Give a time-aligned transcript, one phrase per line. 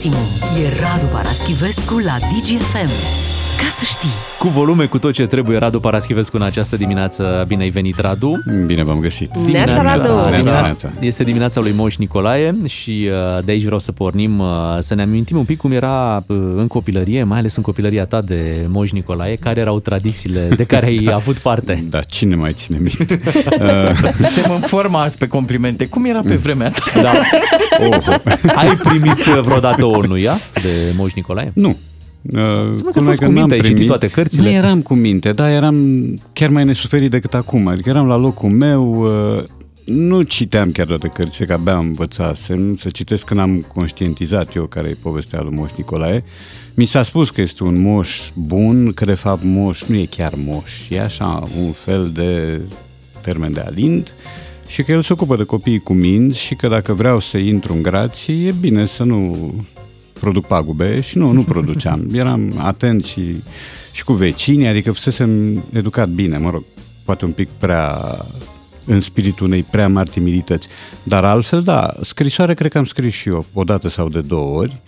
[0.00, 0.26] maximum.
[0.56, 3.39] E Radu Paraschivescu la DGFM.
[3.60, 4.08] Ca să știi.
[4.38, 7.44] Cu volume, cu tot ce trebuie, Radu Paraschivescu în această dimineață.
[7.48, 8.42] Bine ai venit, Radu!
[8.66, 9.36] Bine v-am găsit!
[9.36, 10.28] Neața, Radu!
[10.30, 10.90] Neața, neața.
[11.00, 14.46] Este dimineața lui Moș Nicolae și uh, de aici vreau să pornim, uh,
[14.78, 18.20] să ne amintim un pic cum era uh, în copilărie, mai ales în copilăria ta
[18.22, 21.84] de Moș Nicolae, care erau tradițiile de care ai avut parte.
[21.90, 23.20] Da, cine mai ține minte?
[24.32, 25.86] Suntem în forma azi pe complimente.
[25.86, 27.00] Cum era pe vremea ta?
[27.02, 27.12] Da.
[27.82, 28.16] Oh,
[28.54, 31.52] Ai primit vreodată o nuia de Moș Nicolae?
[31.54, 31.76] nu.
[32.22, 32.40] Uh,
[32.92, 34.42] că ai fost cu minte, ai citit toate cărțile.
[34.42, 35.76] Nu eram cu minte, da, eram
[36.32, 37.66] chiar mai nesuferit decât acum.
[37.66, 38.92] Adică eram la locul meu,
[39.36, 39.44] uh,
[39.84, 44.88] nu citeam chiar toate cărțile, că abia învățasem să citesc când am conștientizat eu care
[44.88, 46.24] e povestea lui Moș Nicolae.
[46.74, 50.32] Mi s-a spus că este un moș bun, că de fapt moș nu e chiar
[50.36, 52.60] moș, e așa un fel de
[53.20, 54.14] termen de alind
[54.66, 57.72] și că el se ocupă de copiii cu minți și că dacă vreau să intru
[57.72, 59.52] în grație, e bine să nu
[60.20, 62.08] produc pagube și nu, nu produceam.
[62.12, 63.42] Eram atent și,
[63.92, 66.64] și cu vecinii, adică fusesem educat bine, mă rog,
[67.04, 67.96] poate un pic prea
[68.84, 70.68] în spiritul unei prea mari timidități.
[71.02, 74.58] Dar altfel, da, scrisoare cred că am scris și eu, o dată sau de două
[74.58, 74.80] ori.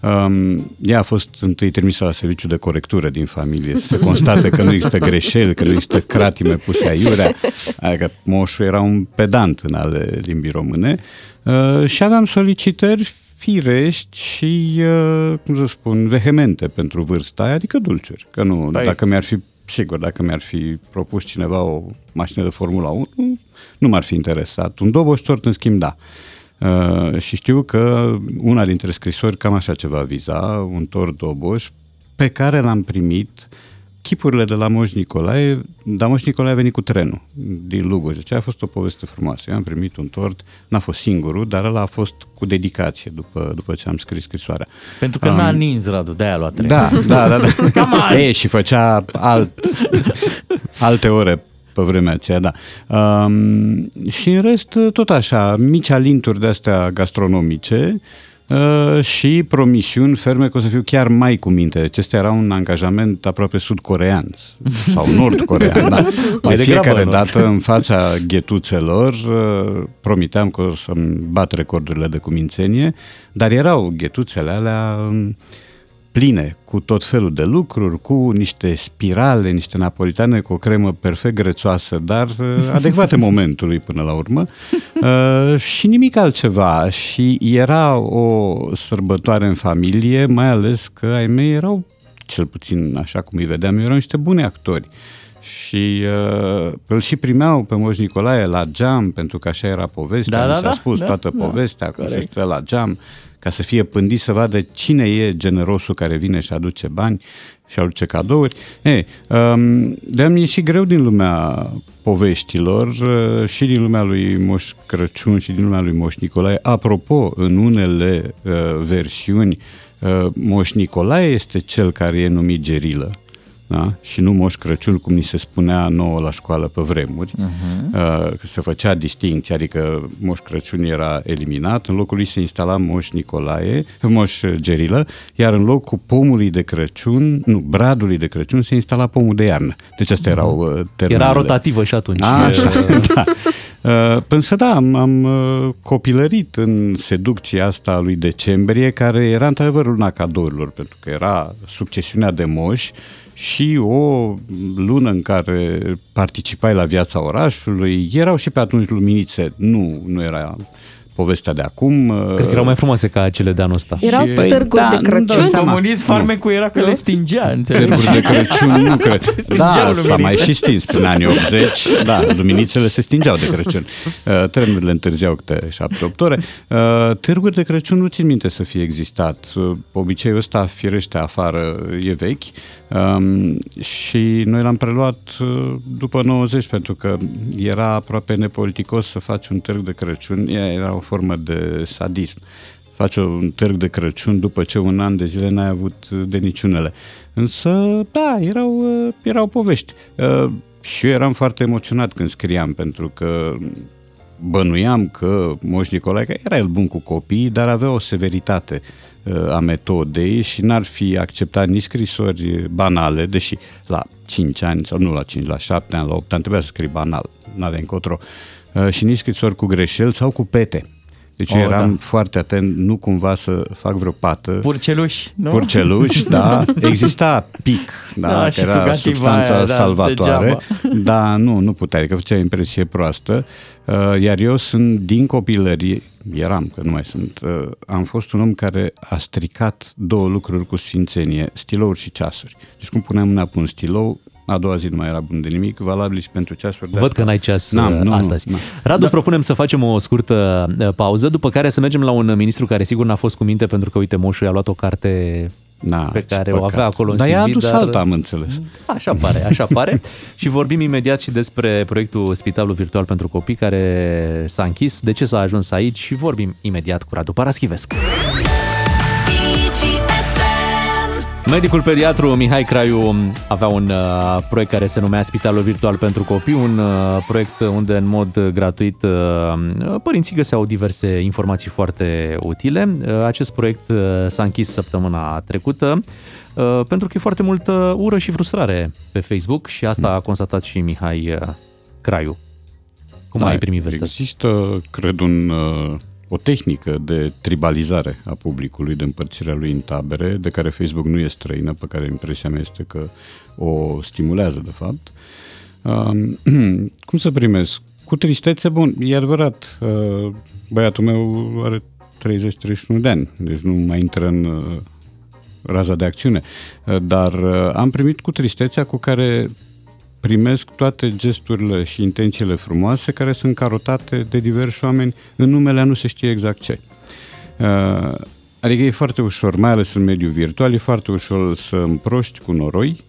[0.00, 4.62] Um, ea a fost întâi trimisă la serviciu de corectură din familie, să constate că
[4.62, 7.34] nu există greșeli, că nu există cratime puse aiurea,
[7.80, 10.98] adică moșul era un pedant în ale limbii române
[11.42, 17.78] uh, și aveam solicitări firești și, uh, cum să spun, vehemente pentru vârsta aia, adică
[17.78, 18.26] dulciuri.
[18.30, 22.50] Că nu, Păi- dacă mi-ar fi, sigur, dacă mi-ar fi propus cineva o mașină de
[22.50, 23.06] Formula 1,
[23.78, 24.78] nu m-ar fi interesat.
[24.78, 25.96] Un doboș tort, în schimb, da.
[26.58, 31.70] Uh, și știu că una dintre scrisori cam așa ceva viza, un tort doboș,
[32.16, 33.48] pe care l-am primit
[34.08, 37.20] chipurile de la Moș Nicolae, dar Moș Nicolae a venit cu trenul
[37.66, 38.16] din Lugoj.
[38.16, 39.44] Deci a fost o poveste frumoasă.
[39.48, 43.52] Eu am primit un tort, n-a fost singurul, dar ăla a fost cu dedicație după,
[43.54, 44.66] după ce am scris scrisoarea.
[44.98, 46.68] Pentru că Um, n-a nins, Radu, de-aia a luat trei.
[46.68, 47.40] Da, da, da.
[47.74, 48.18] da.
[48.20, 49.60] e, și făcea alt,
[50.80, 52.52] alte ore pe vremea aceea, da.
[52.98, 58.00] Um, și în rest, tot așa, mici alinturi de-astea gastronomice uh,
[59.00, 61.78] și promisiuni ferme că o să fiu chiar mai cu minte.
[61.78, 64.24] Acesta era un angajament aproape sud-corean
[64.94, 66.00] sau nord-corean, da.
[66.00, 67.10] Mai De degrabă fiecare nord.
[67.10, 72.94] dată în fața ghetuțelor uh, promiteam că o să-mi bat recordurile de cumințenie,
[73.32, 75.36] dar erau ghetuțele alea um,
[76.18, 81.34] pline cu tot felul de lucruri, cu niște spirale, niște napolitane cu o cremă perfect
[81.34, 82.46] grețoasă, dar uh,
[82.78, 84.46] adecvate momentului până la urmă
[85.02, 86.90] uh, și nimic altceva.
[86.90, 91.84] Și era o sărbătoare în familie, mai ales că ai mei erau,
[92.26, 94.88] cel puțin așa cum îi vedeam, erau niște buni actori.
[95.68, 96.02] Și
[96.66, 100.46] uh, îl și primeau pe Moș Nicolae la geam, pentru că așa era povestea, Da,
[100.46, 102.30] mi da, s-a da, spus da, toată da, povestea, că se corect.
[102.30, 102.98] stă la geam,
[103.38, 107.22] ca să fie pândit să vadă cine e generosul care vine și aduce bani
[107.66, 108.54] și aduce cadouri.
[108.82, 111.66] E, um, de mi e și greu din lumea
[112.02, 116.58] poveștilor uh, și din lumea lui Moș Crăciun și din lumea lui Moș Nicolae.
[116.62, 119.58] Apropo, în unele uh, versiuni,
[119.98, 123.12] uh, Moș Nicolae este cel care e numit gerilă.
[123.70, 123.92] Da?
[124.02, 127.94] Și nu Moș Crăciun, cum ni se spunea nouă la școală pe vremuri, uh-huh.
[127.94, 132.76] uh, că se făcea distinție, adică Moș Crăciun era eliminat, în locul lui se instala
[132.76, 138.74] Moș Nicolae, Moș Gerilă, iar în locul pomului de Crăciun, nu, bradului de Crăciun, se
[138.74, 139.74] instala pomul de iarnă.
[139.98, 141.24] Deci astea erau uh, termenele.
[141.24, 142.22] Era rotativă și atunci.
[142.22, 142.70] A, așa,
[143.14, 143.24] da.
[143.80, 149.46] Uh, Însă da, am, am uh, copilărit în seducția asta a lui decembrie, care era
[149.46, 152.92] într-adevăr luna cadourilor, pentru că era succesiunea de moși
[153.40, 154.34] și o
[154.76, 155.80] lună în care
[156.12, 158.10] participai la viața orașului.
[158.12, 160.56] Erau și pe atunci luminițe, nu, nu era
[161.14, 162.08] povestea de acum.
[162.08, 163.96] uh, Cred că erau mai frumoase ca cele de anul ăsta.
[164.00, 165.48] Erau Și- târguri da, de nu dau Crăciun?
[165.50, 165.72] seama.
[165.72, 166.14] Comunist, Nu.
[166.14, 167.84] farmecul era că le stingea, înțelegi?
[167.92, 169.22] Târguri de Crăciun, nu cred.
[169.46, 170.44] stingeau Da, s-a mai luminițe.
[170.44, 171.86] și stins prin anii 80.
[172.04, 173.86] Da, luminițele se stingeau de Crăciun.
[174.42, 176.38] Uh, Trenurile întârziau câte 7-8 ore.
[176.68, 179.52] Uh, Târguri de Crăciun nu țin minte să fie existat.
[179.56, 182.42] Uh, Obiceiul ăsta, firește, afară e vechi.
[182.94, 187.16] Um, și noi l-am preluat uh, după 90 pentru că
[187.56, 190.48] era aproape nepoliticos să faci un târg de Crăciun.
[190.48, 192.38] Ea Era o formă de sadism
[192.94, 196.38] faci un târg de Crăciun după ce un an de zile n-ai avut uh, de
[196.38, 196.92] niciunele.
[197.34, 198.76] Însă, da, erau,
[199.06, 199.92] uh, erau povești.
[200.14, 200.50] Uh,
[200.80, 203.56] Și eu eram foarte emoționat când scriam, pentru că
[204.40, 209.08] bănuiam că Moș Nicolae, că era el bun cu copiii, dar avea o severitate uh,
[209.48, 215.12] a metodei și n-ar fi acceptat nici scrisori banale, deși la 5 ani, sau nu
[215.12, 218.18] la 5, la 7 ani, la 8 ani trebuia să scrii banal, n-avea încotro,
[218.72, 220.82] uh, și nici scrisori cu greșeli sau cu pete.
[221.38, 221.96] Deci Oh, eram da.
[222.00, 224.50] foarte atent, nu cumva să fac vreo pată.
[224.52, 225.50] Purceluși, nu?
[225.50, 226.64] Purceluș, da.
[226.80, 230.60] Exista pic, da, Da, că și era sugativa substanța aia, da, salvatoare.
[230.82, 231.02] degeaba.
[231.02, 233.46] Da, nu, nu puteai, că făcea impresie proastă.
[233.84, 236.02] Uh, Iar eu sunt din copilărie,
[236.34, 240.66] eram, că nu mai sunt, uh, am fost un om care a stricat două lucruri
[240.66, 242.56] cu sfințenie, stilouri și ceasuri.
[242.78, 244.20] Deci cum puneam mâna pe un stilou,
[244.50, 246.90] a doua zi nu mai era bun de nimic, valabil și pentru ceasuri.
[246.90, 248.50] de Văd asta- că n-ai ceas N-am, uh, nu, astăzi.
[248.50, 248.56] nu.
[248.82, 252.34] Radu, îți propunem să facem o scurtă uh, pauză, după care să mergem la un
[252.36, 255.46] ministru care sigur n-a fost cu minte pentru că, uite, moșul i-a luat o carte
[255.80, 256.72] Na, pe ce care o păcat.
[256.72, 258.60] avea acolo în Dar i-a CV, adus dar- alta, am înțeles.
[258.86, 260.00] Așa pare, așa pare.
[260.36, 265.24] și vorbim imediat și despre proiectul Spitalul Virtual pentru Copii care s-a închis, de ce
[265.24, 267.94] s-a ajuns aici și vorbim imediat cu Radu Paraschivescu.
[271.50, 273.14] Medicul pediatru Mihai Craiu
[273.48, 277.96] avea un uh, proiect care se numea Spitalul Virtual pentru Copii, un uh, proiect unde
[277.96, 282.88] în mod gratuit uh, părinții găseau diverse informații foarte utile.
[283.00, 286.00] Uh, acest proiect uh, s-a închis săptămâna trecută
[286.54, 290.62] uh, pentru că e foarte multă ură și frustrare pe Facebook și asta a constatat
[290.62, 291.48] și Mihai uh,
[292.00, 292.36] Craiu.
[293.28, 294.16] Cum ai primit vestea asta?
[294.20, 295.96] Există, cred, un, uh,
[296.28, 301.18] o tehnică de tribalizare a publicului, de împărțirea lui în tabere, de care Facebook nu
[301.18, 303.08] e străină, pe care impresia mea este că
[303.56, 305.12] o stimulează, de fapt.
[305.82, 306.38] Um,
[307.08, 307.80] cum să primesc?
[308.04, 310.32] Cu tristețe, bun, e adevărat, uh,
[310.70, 311.82] băiatul meu are
[312.98, 314.62] 30-31 de ani, deci nu mai intră în uh,
[315.62, 316.42] raza de acțiune,
[316.88, 319.50] Uh, dar uh, am primit cu tristețea cu care
[320.20, 325.84] primesc toate gesturile și intențiile frumoase care sunt carotate de diversi oameni în numele a
[325.84, 326.80] nu se știe exact ce.
[327.58, 328.14] Uh,
[328.60, 332.52] Adică e foarte ușor, mai ales în mediul virtual, e foarte ușor să împroști cu
[332.52, 333.04] noroi,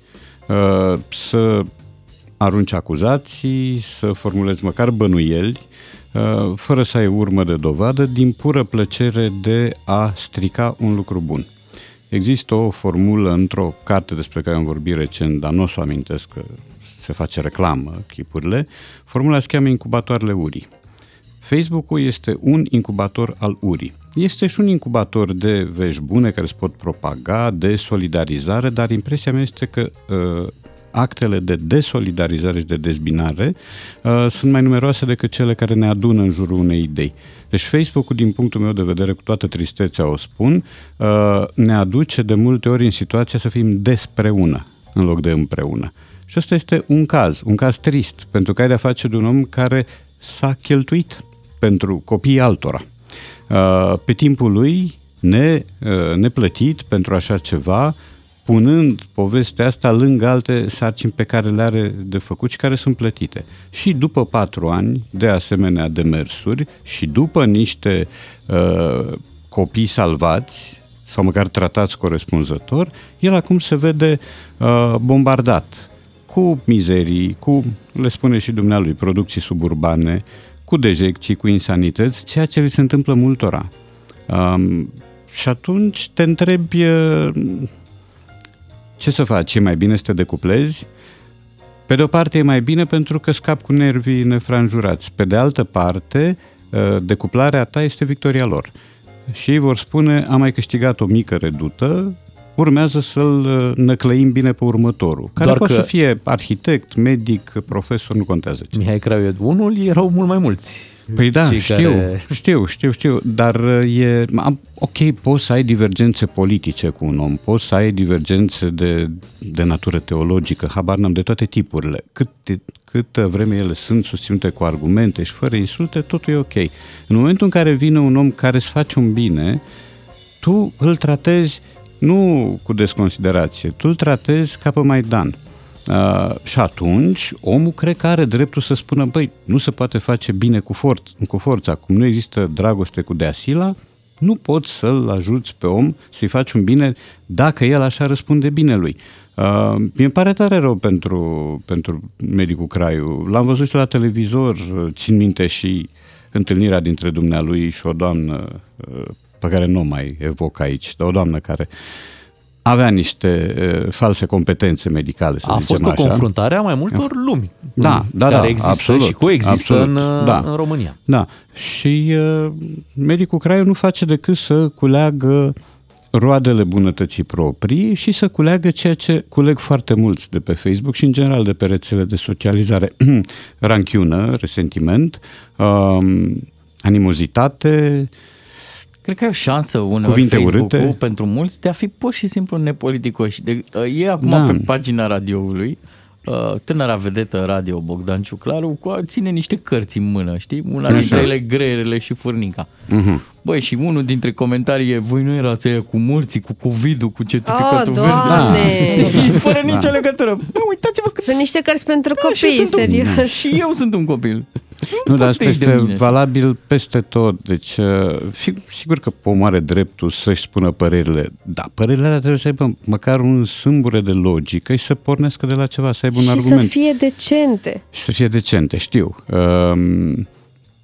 [0.48, 1.62] uh, să
[2.38, 5.60] arunci acuzații, să formulezi măcar bănuieli,
[6.14, 11.22] uh, fără să ai urmă de dovadă, din pură plăcere de a strica un lucru
[11.26, 11.46] bun.
[12.10, 15.82] Există o formulă într-o carte despre care am vorbit recent, dar nu o să o
[15.82, 16.42] amintesc că
[17.00, 18.68] se face reclamă, chipurile.
[19.04, 20.68] Formula se cheamă incubatoarele urii.
[21.40, 23.94] Facebook-ul este un incubator al urii.
[24.16, 29.32] Este și un incubator de vești bune care se pot propaga, de solidarizare, dar impresia
[29.32, 30.48] mea este că uh,
[30.92, 33.56] actele de desolidarizare și de dezbinare
[34.04, 37.14] uh, sunt mai numeroase decât cele care ne adună în jurul unei idei.
[37.50, 40.66] Deci Facebook-ul, din punctul meu de vedere, cu toată tristețea o spun,
[40.98, 45.94] uh, ne aduce de multe ori în situația să fim despreună în loc de împreună.
[46.30, 49.26] Și ăsta este un caz, un caz trist, pentru că ai de-a face de un
[49.26, 49.86] om care
[50.18, 51.24] s-a cheltuit
[51.60, 52.82] pentru copiii altora.
[53.50, 57.96] Uh, Pe timpul lui, ne, uh, neplătit pentru așa ceva,
[58.46, 62.96] punând povestea asta lângă alte sarcini pe care le are de făcut și care sunt
[62.96, 63.46] plătite.
[63.70, 68.08] Și după patru ani de asemenea demersuri și după niște
[68.46, 69.12] uh,
[69.50, 72.90] copii salvați sau măcar tratați corespunzător,
[73.20, 74.20] el acum se vede
[74.58, 75.90] uh, bombardat
[76.34, 80.24] cu mizerii, cu, le spune și dumnealui, producții suburbane,
[80.66, 83.68] cu dejecții, cu insanități, ceea ce vi se întâmplă multora.
[84.28, 84.94] Um,
[85.32, 87.30] și atunci te întrebi uh,
[88.98, 89.56] ce să faci?
[89.56, 90.86] E mai bine să te decuplezi?
[91.86, 95.12] Pe de o parte e mai bine pentru că scap cu nervii nefranjurați.
[95.16, 96.38] Pe de altă parte,
[96.70, 98.72] uh, decuplarea ta este victoria lor.
[99.32, 102.16] Și ei vor spune, am mai câștigat o mică redută,
[102.56, 105.30] urmează să-l uh, năclăim bine pe următorul.
[105.34, 108.78] Care Doar poate că- să fie arhitect, medic, profesor, nu contează ce.
[108.78, 110.80] Mihai Craiu e unul, erau mult mai mulți.
[111.16, 115.54] Păi da, Cei știu, care- știu, știu, știu, dar uh, e, am, ok, poți să
[115.54, 120.98] ai divergențe politice cu un om, poți să ai divergențe de, de natură teologică, habar
[120.98, 122.04] n-am de toate tipurile.
[122.12, 122.30] Cât,
[122.84, 126.56] câtă vreme ele sunt susținute cu argumente și fără insulte, totul e ok.
[127.08, 129.62] În momentul în care vine un om care îți face un bine,
[130.40, 131.62] tu îl tratezi
[132.00, 135.36] nu cu desconsiderație, tu îl tratezi ca pe Maidan.
[135.88, 140.32] Uh, și atunci omul cred că are dreptul să spună, băi, nu se poate face
[140.32, 143.76] bine cu, for- cu forța, cum nu există dragoste cu deasila,
[144.20, 146.94] nu poți să-l ajuți pe om să-i faci un bine
[147.26, 148.96] dacă el așa răspunde binelui.
[149.36, 153.26] Uh, mi-e pare tare rău pentru, pentru medicul Craiu.
[153.30, 155.90] L-am văzut și la televizor, uh, țin minte și
[156.32, 159.06] întâlnirea dintre dumnealui și o doamnă uh,
[159.40, 161.68] pe care nu o mai evoc aici, dar o doamnă care
[162.62, 163.56] avea niște
[163.86, 166.08] uh, false competențe medicale, să A zicem fost o așa.
[166.08, 167.52] confruntare a mai multor lumi.
[167.74, 170.44] Da, da, care da, există absolut, și coexistă absolut, în, da.
[170.46, 170.96] în România.
[171.06, 172.52] Da, și uh,
[172.96, 175.54] medicul Craiu nu face decât să culeagă
[176.12, 181.06] roadele bunătății proprii și să culeagă ceea ce culeg foarte mulți de pe Facebook și
[181.06, 182.92] în general de pe rețele de socializare.
[183.60, 185.20] Ranchiună, resentiment,
[185.58, 186.42] um,
[186.82, 188.10] animozitate,
[189.02, 190.96] Cred că e o șansă uneori Cuvinte Facebook-ul urâte.
[191.00, 193.44] pentru mulți de a fi pur și simplu nepoliticoși.
[193.44, 194.46] De, uh, e acum Da.
[194.46, 195.78] pe pagina radioului
[196.26, 200.64] uh, tânăra vedetă radio Bogdan Ciuclaru cu, ține niște cărți în mână, știi?
[200.72, 201.00] Una Așa.
[201.00, 202.68] dintre ele greierele și furnica.
[202.88, 203.22] Mhm.
[203.42, 207.24] Băi, și unul dintre comentarii e voi nu erați aia cu morții, cu COVID-ul, cu
[207.24, 208.18] certificatul Oh, verde.
[208.28, 209.10] Doamne!
[209.12, 209.90] Și fără nicio Da.
[209.90, 210.36] legătură.
[210.52, 213.32] Bă, uitați-vă că Sunt niște cărți pentru Da, și eu copii, sunt un- serios.
[213.32, 214.46] Și eu sunt un copil.
[215.06, 215.96] Nu, dar poți asta să ieși de este mine.
[215.96, 217.42] valabil peste tot.
[217.42, 222.40] Deci, uh, fi, sigur că omul are dreptul să-și spună părerile, dar părerile alea trebuie
[222.40, 226.18] să aibă măcar un sâmbure de logică și să pornească de la ceva, să aibă
[226.18, 226.62] un și argument.
[226.62, 227.82] să fie decente.
[227.92, 229.16] Și să fie decente, știu.
[229.32, 230.28] Um,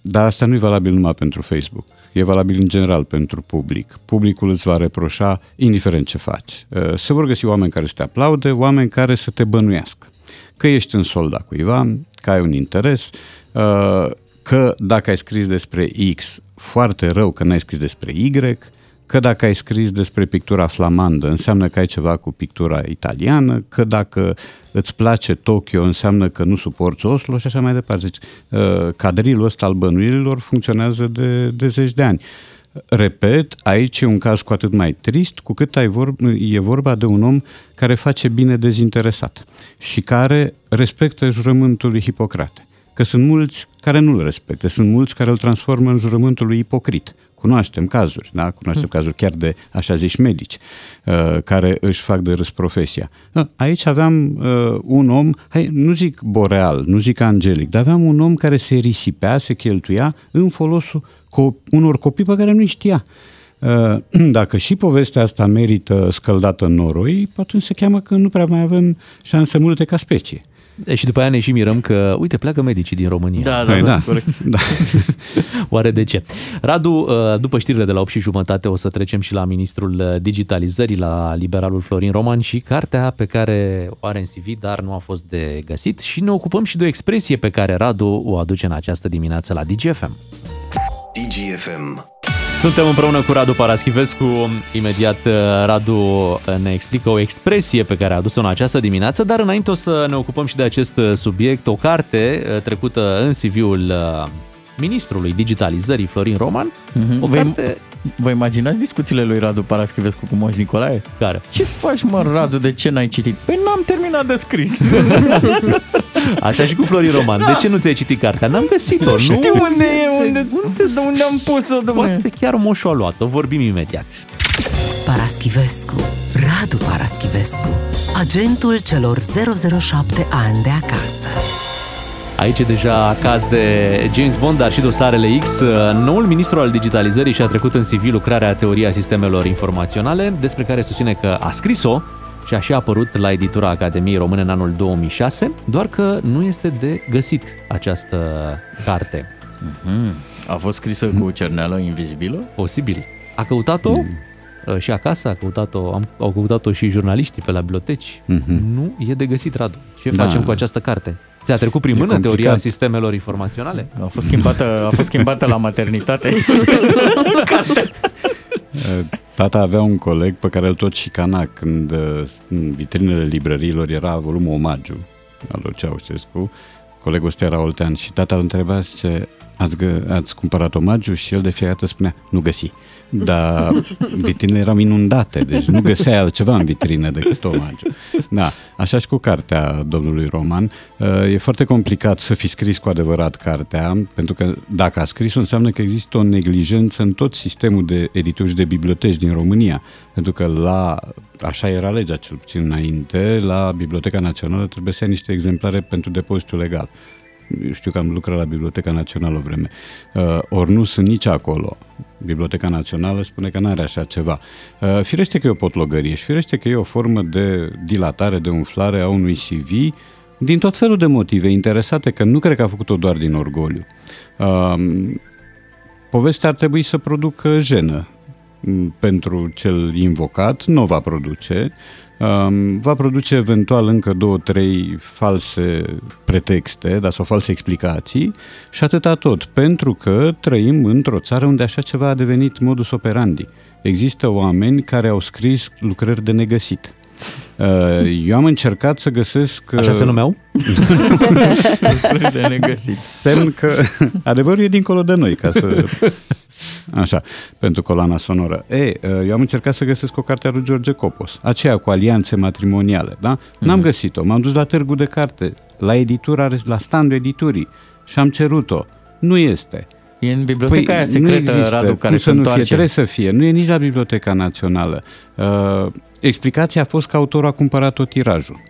[0.01, 1.85] dar asta nu e valabil numai pentru Facebook.
[2.15, 3.99] E valabil în general pentru public.
[4.05, 6.65] Publicul îți va reproșa indiferent ce faci.
[6.69, 10.07] Uh, Se vor găsi oameni care să te aplaude, oameni care să te bănuiască.
[10.57, 13.09] Că ești în solda cuiva, că ai un interes,
[13.51, 18.31] uh, că dacă ai scris despre X, foarte rău că n-ai scris despre Y,
[19.05, 23.83] că dacă ai scris despre pictura flamandă înseamnă că ai ceva cu pictura italiană, că
[23.83, 24.35] dacă
[24.71, 28.03] îți place Tokyo înseamnă că nu suporți Oslo și așa mai departe.
[28.03, 28.17] Deci,
[28.61, 32.21] uh, cadrilul ăsta al bănuirilor funcționează de, de zeci de ani.
[32.85, 36.95] Repet, aici e un caz cu atât mai trist cu cât ai vor, e vorba
[36.95, 37.41] de un om
[37.75, 39.45] care face bine dezinteresat
[39.77, 42.65] și care respectă jurământul lui Hipocrate.
[42.93, 47.15] Că sunt mulți care nu-l respectă, sunt mulți care îl transformă în jurământul lui ipocrit.
[47.45, 48.51] Cunoaștem cazuri, da?
[48.51, 50.57] Cunoaștem cazuri chiar de așa zici medici
[51.05, 53.09] uh, care își fac de râs profesia.
[53.31, 58.03] Uh, Aici aveam uh, un om, hai, nu zic boreal, nu zic angelic, dar aveam
[58.03, 62.65] un om care se risipea, se cheltuia în folosul co- unor copii pe care nu-i
[62.65, 63.05] știa.
[63.59, 63.97] Uh,
[64.37, 68.61] Dacă și povestea asta merită scăldată în noroi, atunci se cheamă că nu prea mai
[68.61, 70.41] avem șanse multe ca specie.
[70.83, 73.41] E, Și după aia ne și mirăm că, uite, pleacă medicii din România.
[73.41, 74.39] Da, da, Păi da, da, corect.
[74.55, 74.57] da.
[75.69, 76.23] Oare de ce?
[76.61, 79.99] Radu, uh, după știrile de la 8 și jumătate o să trecem și la ministrul
[79.99, 84.79] uh, digitalizării, la liberalul Florin Roman și cartea pe care o are în CV, dar
[84.81, 88.23] nu a fost de găsit și ne ocupăm și de o expresie pe care Radu
[88.25, 90.15] o aduce în această dimineață la DGFM.
[91.13, 92.14] DGFM.
[92.61, 94.49] Suntem împreună cu Radu Paraschivescu.
[94.73, 95.31] Imediat uh,
[95.65, 99.71] Radu uh, ne explică o expresie pe care a adus-o în această dimineață, dar înainte
[99.71, 103.89] o să ne ocupăm și de acest uh, subiect, o carte uh, trecută în CV-ul
[104.21, 104.27] uh,
[104.77, 107.23] ministrului digitalizării Florin Roman, Mhm.
[107.23, 107.77] o Vă, carte
[108.15, 111.01] vă imaginați discuțiile lui Radu Paraschivescu cu Moș Nicolae?
[111.19, 113.33] care Ce faci, mă, Radu, de ce n-ai citit?
[113.45, 114.79] Păi n-am terminat de scris.
[116.39, 117.39] Așa și cu Florin Roman.
[117.39, 118.47] De ce nu ți-ai citit cartea?
[118.47, 119.11] N-am găsit-o.
[119.11, 122.07] Nu Știu unde e, unde, unde, de unde am pus-o, domnule.
[122.07, 123.25] Poate chiar moșul a luat-o.
[123.25, 124.05] Vorbim imediat.
[125.05, 125.95] Paraschivescu,
[126.33, 127.67] Radu Paraschivescu,
[128.19, 129.19] agentul celor
[129.79, 131.27] 007 ani de acasă.
[132.37, 135.59] Aici e deja caz de James Bond, dar și dosarele X.
[135.93, 141.17] Noul ministru al digitalizării și-a trecut în CV lucrarea teoria sistemelor informaționale, despre care susține
[141.21, 142.01] că a scris-o
[142.45, 146.67] și a și apărut la editura Academiei Române în anul 2006, doar că nu este
[146.79, 148.17] de găsit această
[148.85, 149.25] carte.
[149.83, 150.11] Hmm.
[150.47, 152.43] A fost scrisă cu cerneală invizibilă?
[152.55, 153.03] Posibil.
[153.35, 153.91] A căutat-o
[154.65, 158.21] uh, și acasă, a căutat-o, am, au căutat-o și jurnaliștii pe la biblioteci.
[158.25, 158.63] Mhm.
[158.75, 159.77] Nu e de găsit, Radu.
[160.01, 160.23] Ce Da.
[160.25, 161.15] facem cu această carte?
[161.43, 162.37] Ți-a trecut prin E mână complicat.
[162.37, 163.87] teoria sistemelor informaționale?
[164.03, 166.33] A fost schimbată, a fost schimbată la maternitate.
[169.35, 174.17] Tata avea un coleg pe care îl tot șicana când uh, în vitrinele librăriilor era
[174.17, 174.97] volumul Omagiu
[175.51, 176.51] al lui Ceaușescu.
[177.03, 179.27] Colegul ăsta era oltean și tata îl întreba, zice,
[179.57, 181.13] ați, gă, ați cumpărat Omagiu?
[181.13, 182.71] Și el de fiecare dată spunea, nu găsi.
[183.09, 183.73] Dar
[184.27, 187.87] vitrinele erau inundate, deci nu găseai altceva în vitrină decât Omagiu.
[188.29, 190.71] Da, așa și cu cartea domnului Roman.
[190.97, 195.33] Uh, E foarte complicat să fi scris cu adevărat cartea, pentru că dacă a scris
[195.33, 199.81] înseamnă că există o neglijență în tot sistemul de edituri și de biblioteci din România.
[200.13, 200.99] Pentru că la,
[201.41, 206.09] așa era legea cel puțin înainte, la Biblioteca Națională trebuie să ai niște exemplare pentru
[206.09, 206.89] depozitul legal.
[207.65, 209.69] Eu știu că am lucrat la Biblioteca Națională o vreme.
[210.13, 211.77] Uh, ori nu sunt nici acolo.
[212.25, 214.39] Biblioteca Națională spune că nu are așa ceva.
[214.81, 218.49] Uh, firește că e o potlogărie și firește că e o formă de dilatare, de
[218.49, 219.93] umflare a unui CV
[220.37, 223.85] din tot felul de motive interesate, că nu cred că a făcut-o doar din orgoliu.
[224.37, 224.73] Uh,
[226.09, 228.07] povestea ar trebui să producă jenă
[228.59, 231.73] m, pentru cel invocat, nu o va produce, um,
[232.81, 235.81] va produce eventual încă două, trei false
[236.25, 238.33] pretexte da, sau false explicații
[238.71, 243.45] și atâta tot, pentru că trăim într-o țară unde așa ceva a devenit modus operandi.
[243.81, 246.93] Există oameni care au scris lucrări de negăsit.
[247.57, 249.73] Uh, Eu am încercat să găsesc...
[249.73, 250.35] Așa uh, se numeau?
[252.33, 252.97] de negăsit.
[252.97, 253.71] semn că
[254.23, 255.85] adevărul e dincolo de noi, ca să...
[256.93, 257.21] Așa,
[257.59, 258.65] pentru coloana sonoră.
[258.67, 258.91] E,
[259.25, 263.17] eu am încercat să găsesc o carte a lui George Copos, aceea cu alianțe matrimoniale,
[263.19, 263.37] da?
[263.59, 267.67] N-am găsit-o, m-am dus la târgul de carte, la editura, la standul editurii
[268.05, 268.85] și am cerut-o.
[269.19, 269.87] Nu este.
[270.19, 272.37] E în biblioteca aia secretă, Radu, care Păi, Cum se să nu fie?
[272.37, 272.63] întoarce.
[272.65, 273.31] Trebuie să fie.
[273.31, 275.03] Nu e nici la Biblioteca Națională.
[275.35, 275.91] Uh,
[276.27, 278.61] explicația a fost că autorul a cumpărat tot tirajul.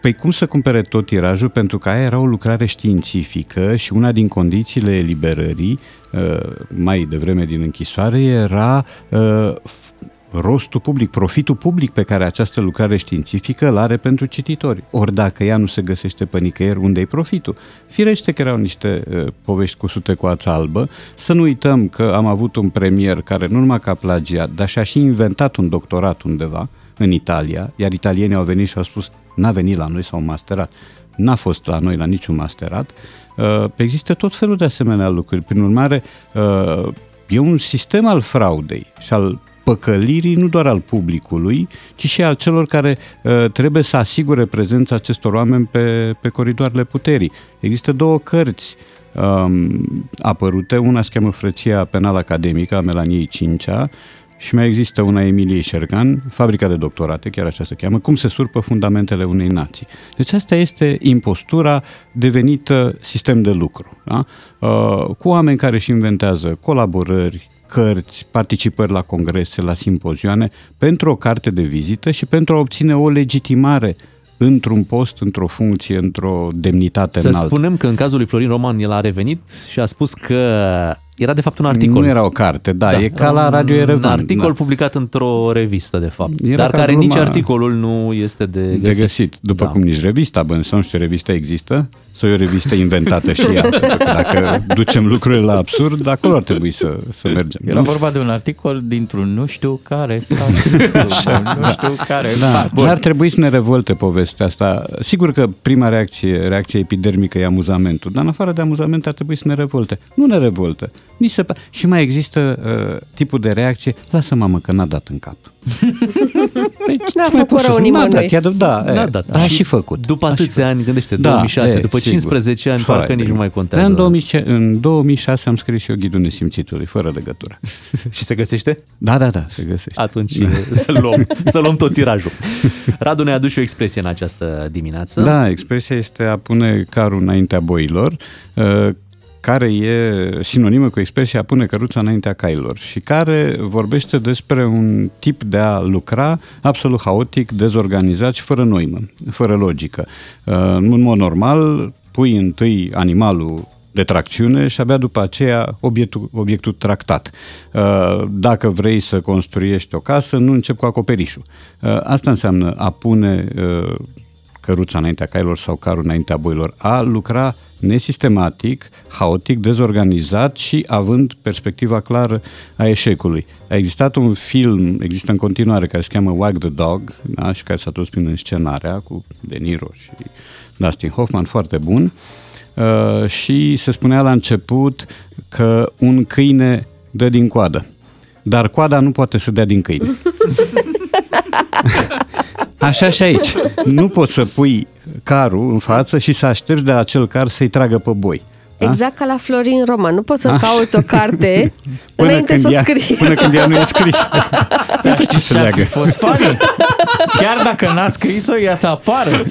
[0.00, 1.48] Păi cum să cumpere tot tirajul?
[1.48, 5.78] Pentru că aia era o lucrare științifică și una din condițiile eliberării,
[6.12, 6.40] uh,
[6.76, 12.96] mai devreme din închisoare, era uh, f- rostul public, profitul public pe care această lucrare
[12.96, 14.84] științifică îl are pentru cititori.
[14.90, 17.56] Ori dacă ea nu se găsește pe nicăieri, unde-i profitul?
[17.86, 20.88] Firește că erau niște uh, povești cusute cu ața albă.
[21.14, 24.68] Să nu uităm că am avut un premier care nu numai că a plagiat, dar
[24.68, 26.68] și-a și inventat un doctorat undeva,
[26.98, 30.72] în Italia, iar italienii au venit și au spus n-a venit la noi sau masterat.
[31.16, 32.90] N-a fost la noi la niciun masterat.
[33.36, 35.42] Uh, există tot felul de asemenea lucruri.
[35.42, 36.02] Prin urmare,
[36.34, 36.88] uh,
[37.28, 42.34] e un sistem al fraudei și al păcălirii nu doar al publicului, ci și al
[42.34, 47.32] celor care uh, trebuie să asigure prezența acestor oameni pe, pe coridoarele puterii.
[47.60, 48.76] Există două cărți
[49.14, 53.90] um, apărute, una se cheamă Frăția Penală Academică a Melaniei Cincea
[54.38, 58.28] și mai există una Emiliei Șergan, Fabrica de Doctorate, chiar așa se cheamă, cum se
[58.28, 59.86] surpă fundamentele unei nații.
[60.16, 61.82] Deci asta este impostura
[62.12, 63.88] devenită sistem de lucru.
[64.04, 64.24] Da?
[64.58, 71.16] Uh, cu oameni care își inventează colaborări, cărți, participări la congrese, la simpozioane, pentru o
[71.16, 73.96] carte de vizită și pentru a obține o legitimare
[74.36, 77.46] într-un post, într-o funcție, într-o demnitate Să înaltă.
[77.46, 81.32] spunem că în cazul lui Florin Roman el a revenit și a spus că era
[81.34, 82.02] de fapt un articol.
[82.02, 83.02] Nu era o carte, da, da.
[83.02, 84.02] e ca la Radio Erevan.
[84.12, 84.52] Un articol da.
[84.52, 86.30] publicat într-o revistă, de fapt.
[86.44, 88.82] Era dar ca care urma- nici articolul nu este de găsit.
[88.82, 89.36] de găsit.
[89.40, 89.70] După Da.
[89.70, 91.88] cum nici revista, bă, să nu știu, revista există?
[92.12, 93.62] Sau e o revistă inventată și ea?
[93.70, 97.60] Pentru că dacă ducem lucrurile la absurd, acolo ar trebui să, să mergem.
[97.66, 100.48] Era vorba de un articol dintr-un nu știu care sat,
[101.60, 102.72] nu știu care Da, sat.
[102.72, 102.88] Bun.
[102.88, 104.84] ar trebui să ne revolte povestea asta.
[105.00, 109.36] Sigur că prima reacție, reacția epidermică e amuzamentul, dar în afară de amuzament ar trebui
[109.36, 109.98] să ne revolte.
[110.14, 110.90] Nu ne revoltă.
[111.18, 111.42] Nici se...
[111.44, 115.36] pa- Și mai există uh, tipul de reacție, lasă mamă că n-a dat în cap.
[116.86, 117.90] Păi, N-a ce mai făcut poți să rău spui?
[117.90, 118.10] N-a nimănui.
[118.10, 120.06] dat, chiar, da, Da, e, da, da, a și făcut.
[120.06, 120.76] După A și atâția făcut.
[120.76, 122.10] ani, gândește, Da, 2006, e, după sigur.
[122.10, 123.38] 15 ani, parcă Foarte nici nu bine.
[123.38, 123.88] mai contează.
[123.88, 127.58] În, 2000, în 2006 am scris și eu Ghidul Nesimțitului, fără legătură.
[128.10, 128.76] Și se găsește?
[128.98, 130.00] Da, da, da, se găsește.
[130.00, 130.32] Atunci
[130.70, 132.30] să luăm, să luăm tot tirajul.
[132.98, 135.20] Radu ne-a adus și o expresie în această dimineață.
[135.20, 138.16] Da, expresia este a pune carul înaintea boilor,
[138.54, 138.88] uh,
[139.40, 145.10] care e sinonimă cu expresia a pune căruța înaintea cailor și care vorbește despre un
[145.18, 148.98] tip de a lucra absolut haotic, dezorganizat și fără noimă,
[149.30, 150.06] fără logică.
[150.44, 156.72] Uh, În mod normal, pui întâi animalul de tracțiune și abia după aceea obiectul, obiectul
[156.72, 157.30] tractat.
[157.72, 161.42] Uh, Dacă vrei să construiești o casă, nu încep cu acoperișul.
[161.80, 163.94] Uh, Asta înseamnă a pune uh,
[164.68, 172.00] căruța înaintea cailor sau carul înaintea boilor, a lucra nesistematic, haotic, dezorganizat și având perspectiva
[172.00, 172.42] clară
[172.76, 173.46] a eșecului.
[173.68, 177.62] A existat un film, există în continuare, care se cheamă Wag the Dog, da, și
[177.62, 180.10] care s-a dus prin scenarea cu De Niro și
[180.76, 182.12] Dustin Hoffman, foarte bun.
[182.74, 185.06] Uh, și se spunea la început
[185.48, 187.86] că un câine dă din coadă,
[188.42, 190.08] dar coada nu poate să dea din câine.
[192.78, 193.54] Așa și aici.
[193.84, 194.86] Nu poți să pui
[195.22, 198.42] carul în față și să aștepți de acel car să-i tragă pe boi.
[198.78, 198.86] Da?
[198.86, 200.14] Exact ca la Florin Roman.
[200.14, 200.58] Nu poți să Așa.
[200.66, 201.72] cauți o carte
[202.16, 203.16] înainte să o ea, scrii.
[203.18, 204.28] până când ea nu e scris.
[205.04, 205.80] Uite ce se Și-ar leagă.
[205.80, 206.56] fi fost funny.
[207.38, 209.42] Chiar dacă n-a scris-o, ea să apară.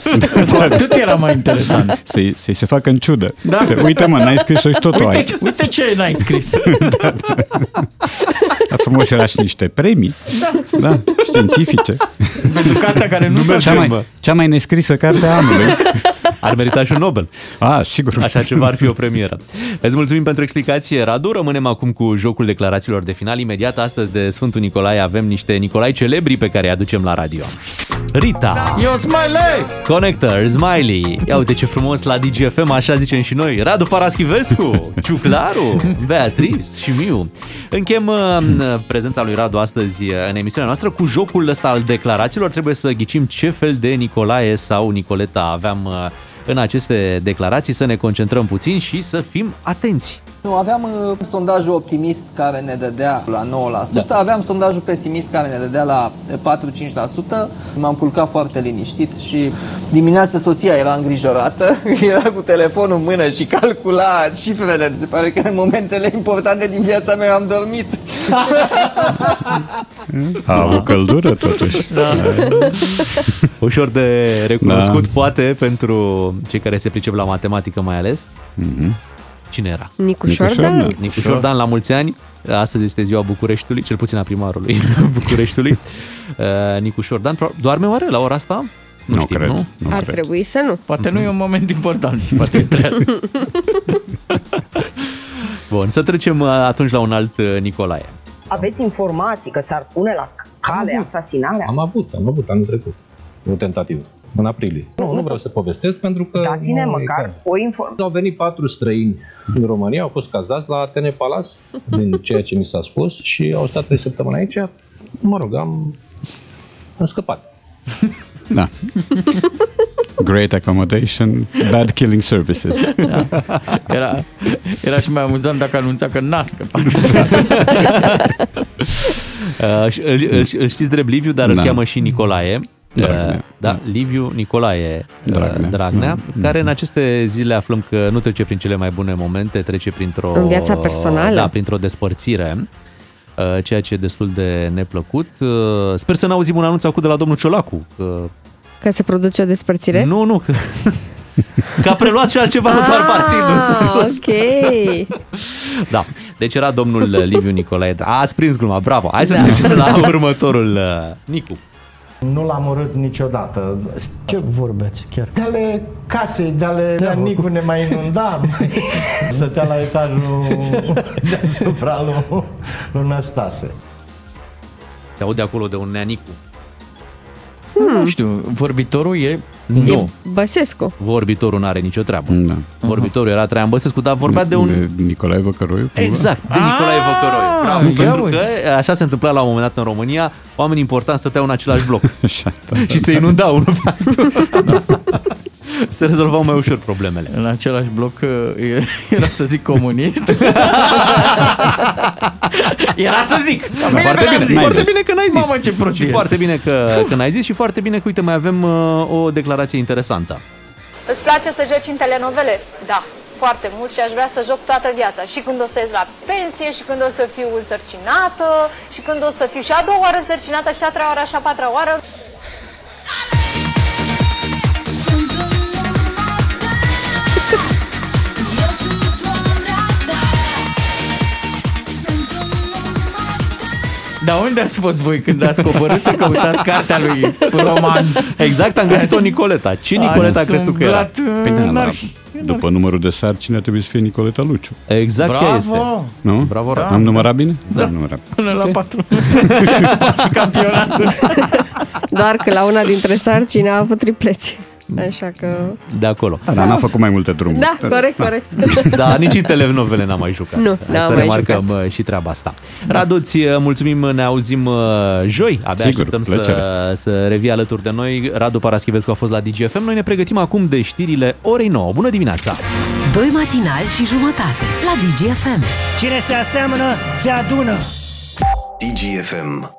[0.52, 2.00] Cu atât era mai interesant.
[2.04, 3.34] Să-i, să-i se facă în ciudă.
[3.42, 3.58] Da.
[3.60, 5.30] Uite, Uite mă, n-ai scris-o și totul aici.
[5.32, 6.50] Uite, uite ce n-ai scris.
[8.70, 10.13] Dar frumos era și niște premii.
[10.40, 10.52] Da.
[10.80, 11.96] da științifice.
[12.54, 14.06] Pentru cartea care nu s-a Cea mai, scris.
[14.20, 15.66] cea mai nescrisă carte a anului.
[16.39, 17.30] Ar merita și un Nobel.
[17.60, 18.17] A, sigur.
[18.23, 19.38] Așa ceva ar fi o premieră.
[19.82, 21.32] Îți mulțumim pentru explicație, Radu.
[21.32, 23.39] Rămânem acum cu jocul declarațiilor de final.
[23.39, 27.43] Imediat astăzi de Sfântul Nicolae avem niște Nicolai celebri pe care îi aducem la radio.
[28.19, 29.84] Rita, Eu smiley!
[29.84, 31.19] Connector, Smiley.
[31.27, 33.62] Ia uite ce frumos la DGFM, așa zicem și noi.
[33.62, 35.75] Radu Paraschivescu, Ciuclaru,
[36.06, 37.32] Beatrice și Miu.
[37.69, 38.38] Închem uh,
[38.88, 42.49] prezența lui Radu astăzi uh, în emisiunea noastră cu jocul ăsta al declarațiilor.
[42.49, 46.06] Trebuie să ghicim ce fel de Nicolae sau Nicoleta aveam uh,
[46.45, 50.21] în aceste declarații, să ne concentrăm puțin și să fim atenți.
[50.47, 53.47] Nu, aveam uh, sondajul optimist care ne dădea la
[54.03, 54.15] 9%, da.
[54.15, 57.49] aveam sondajul pesimist care ne dădea la 4-5%.
[57.75, 59.51] M-am culcat foarte liniștit și
[59.91, 61.77] dimineața soția era îngrijorată,
[62.12, 64.95] era cu telefonul în mână și calcula cifrele.
[64.95, 67.86] Se pare că în momentele importante din viața mea am dormit.
[70.45, 71.93] A avut căldură totuși.
[71.93, 72.15] Da.
[73.67, 75.10] Ușor de recunoscut, da.
[75.13, 78.27] poate, pentru cei care se pricep la matematică mai ales.
[78.27, 79.16] Mm-hmm.
[79.49, 79.91] Cine era?
[79.95, 80.95] Nicu Șordan.
[80.99, 82.15] Nicu Șordan, la mulți ani.
[82.51, 84.81] Astăzi este ziua Bucureștiului, cel puțin a primarului
[85.19, 85.77] Bucureștiului.
[86.38, 87.38] Uh, Nicu Șordan.
[87.62, 88.65] Doarme oare la ora asta?
[89.05, 89.65] Nu, nu știm, cred, nu?
[89.77, 90.15] nu Ar cred.
[90.15, 90.79] trebui să nu.
[90.86, 92.89] Poate nu e un moment important, poate e
[95.69, 98.05] Bun, să trecem uh, atunci la un alt uh, Nicolae.
[98.47, 101.65] Aveți informații că s-ar pune la cale am asasinarea?
[101.69, 102.93] Am avut, am avut anul trecut.
[103.51, 104.01] O tentativă
[104.36, 104.88] în aprilie.
[104.96, 106.42] Nu, nu vreau să povestesc pentru că...
[106.44, 108.04] Dați-ne măcar o informație.
[108.04, 109.16] Au venit patru străini
[109.56, 111.50] în România, au fost cazați la Atene Palace,
[111.86, 114.56] din ceea ce mi s-a spus, și au stat trei săptămâni aici.
[115.20, 115.96] Mă rog, am,
[117.00, 117.54] am scăpat.
[118.48, 118.70] Da.
[120.24, 122.80] Great accommodation, bad killing services.
[122.96, 123.26] Da.
[123.88, 124.24] Era,
[124.84, 126.82] era și mai amuzant dacă anunța că n-a scăpat.
[129.62, 131.54] uh, îl, îl, îl știți drept Liviu, dar da.
[131.54, 132.60] îl cheamă și Nicolae.
[133.05, 133.43] Dragnea.
[133.57, 136.41] Da, Liviu Nicolae uh, Dragnea, Dragnea mm.
[136.41, 140.31] care în aceste zile aflăm că nu trece prin cele mai bune momente, trece printr-o...
[140.36, 141.36] În viața personală.
[141.36, 142.57] Da, printr-o despărțire
[143.38, 145.27] uh, ceea ce e destul de neplăcut.
[145.39, 145.47] Uh,
[145.95, 147.88] sper să n-auzim un anunț acum de la domnul Ciolacu.
[147.97, 148.29] Că,
[148.81, 150.03] că se produce o despărțire?
[150.03, 150.53] Nu, nu, că,
[151.83, 153.57] că a preluat și altceva, nu doar ah, partidul.
[154.01, 155.17] ok.
[155.91, 156.05] Da,
[156.38, 157.95] deci era domnul Liviu Nicolae.
[157.99, 159.10] Ați prins gluma, bravo.
[159.13, 159.43] Hai să da.
[159.43, 160.79] trecem la următorul
[161.25, 161.57] Nicu.
[162.19, 163.77] Nu l-am urât niciodată.
[164.25, 165.30] Ce vorbeți chiar?
[165.34, 167.12] De ale casei, de ale da.
[167.12, 168.41] Nicu ne mai inunda.
[169.32, 170.45] Stătea la etajul
[171.30, 172.43] deasupra lui,
[172.91, 173.71] lui Năstase.
[175.13, 176.30] Se aude acolo de un neanicu.
[177.73, 178.01] Hmm.
[178.01, 179.39] Nu știu, vorbitorul e...
[179.67, 179.91] Nu.
[179.91, 180.93] E Băsescu.
[180.97, 182.32] Vorbitorul nu are nicio treabă.
[182.32, 182.56] Da.
[182.80, 184.67] Vorbitorul era Traian Băsescu, dar vorbea de un...
[184.95, 185.89] De Nicolae Văcăroiu?
[185.93, 187.47] Exact, de Nicolae Văcăroiu.
[187.47, 191.19] Ah, Bravo, pentru că așa se întâmpla la un moment dat în România, oamenii importanți
[191.19, 192.01] stăteau în același bloc.
[192.23, 194.84] Așa, da, și se inundau unul pe altul.
[195.89, 197.30] se rezolvau mai ușor problemele.
[197.36, 198.12] În același bloc
[199.10, 200.21] era să zic comunist.
[203.10, 203.70] era să zic.
[203.70, 204.60] Bine foarte bine, zis.
[204.60, 205.41] foarte bine că n-ai zis.
[205.41, 208.34] Mamă, ce și foarte bine că, că n-ai zis și foarte bine că, uite, mai
[208.34, 210.39] avem uh, o declarație interesantă.
[211.12, 212.60] Îți place să joci în telenovele?
[212.86, 213.04] Da,
[213.41, 215.22] foarte mult și aș vrea să joc toată viața.
[215.34, 218.50] Și când o să ies la pensie, și când o să fiu însărcinată,
[218.93, 221.36] și când o să fiu și a doua oară însărcinată, și a treia oară, și
[221.38, 221.96] a patra oară.
[234.28, 238.06] Dar unde ați fost voi când ați coborât să căutați cartea lui Roman?
[238.38, 239.76] Exact, am găsit-o Nicoleta.
[239.76, 241.10] Ce Nicoleta crezi tu că era?
[241.44, 241.92] Păi, da,
[242.44, 244.72] după numărul de sarcini trebuie să fie Nicoleta Luciu.
[244.88, 245.56] Exact Bravo!
[245.56, 245.78] este.
[246.22, 246.36] Nu?
[246.36, 246.88] Bravo, da.
[246.88, 247.56] Am numărat bine?
[247.68, 247.82] Da.
[247.82, 248.20] da numărat.
[248.36, 249.06] Până la patru.
[250.22, 251.13] și campionatul.
[252.10, 254.60] Doar că la una dintre sarcini a avut tripleți.
[255.08, 255.58] Așa că...
[256.00, 256.39] De acolo.
[256.45, 257.60] Da, dar n-a făcut mai multe drumuri.
[257.60, 258.45] Da, corect, corect.
[258.95, 260.60] Da, nici în telenovele n-am mai jucat.
[260.60, 261.84] Nu, n-am Să mai remarcăm jucat.
[261.86, 262.54] uh, și treaba asta.
[262.88, 264.76] Radu, ți mulțumim, ne auzim uh,
[265.26, 265.60] joi.
[265.63, 266.58] Abia Sigur, așteptăm plăcere.
[266.58, 268.32] să, să revii alături de noi.
[268.34, 269.84] Radu Paraschivescu a fost la DGFM.
[269.84, 271.91] Noi ne pregătim acum de știrile orei 9.
[271.93, 272.54] Bună dimineața!
[273.13, 275.63] Doi matinali și jumătate la DGFM.
[276.00, 277.76] Cine se aseamănă, se adună.
[278.80, 279.71] DGFM.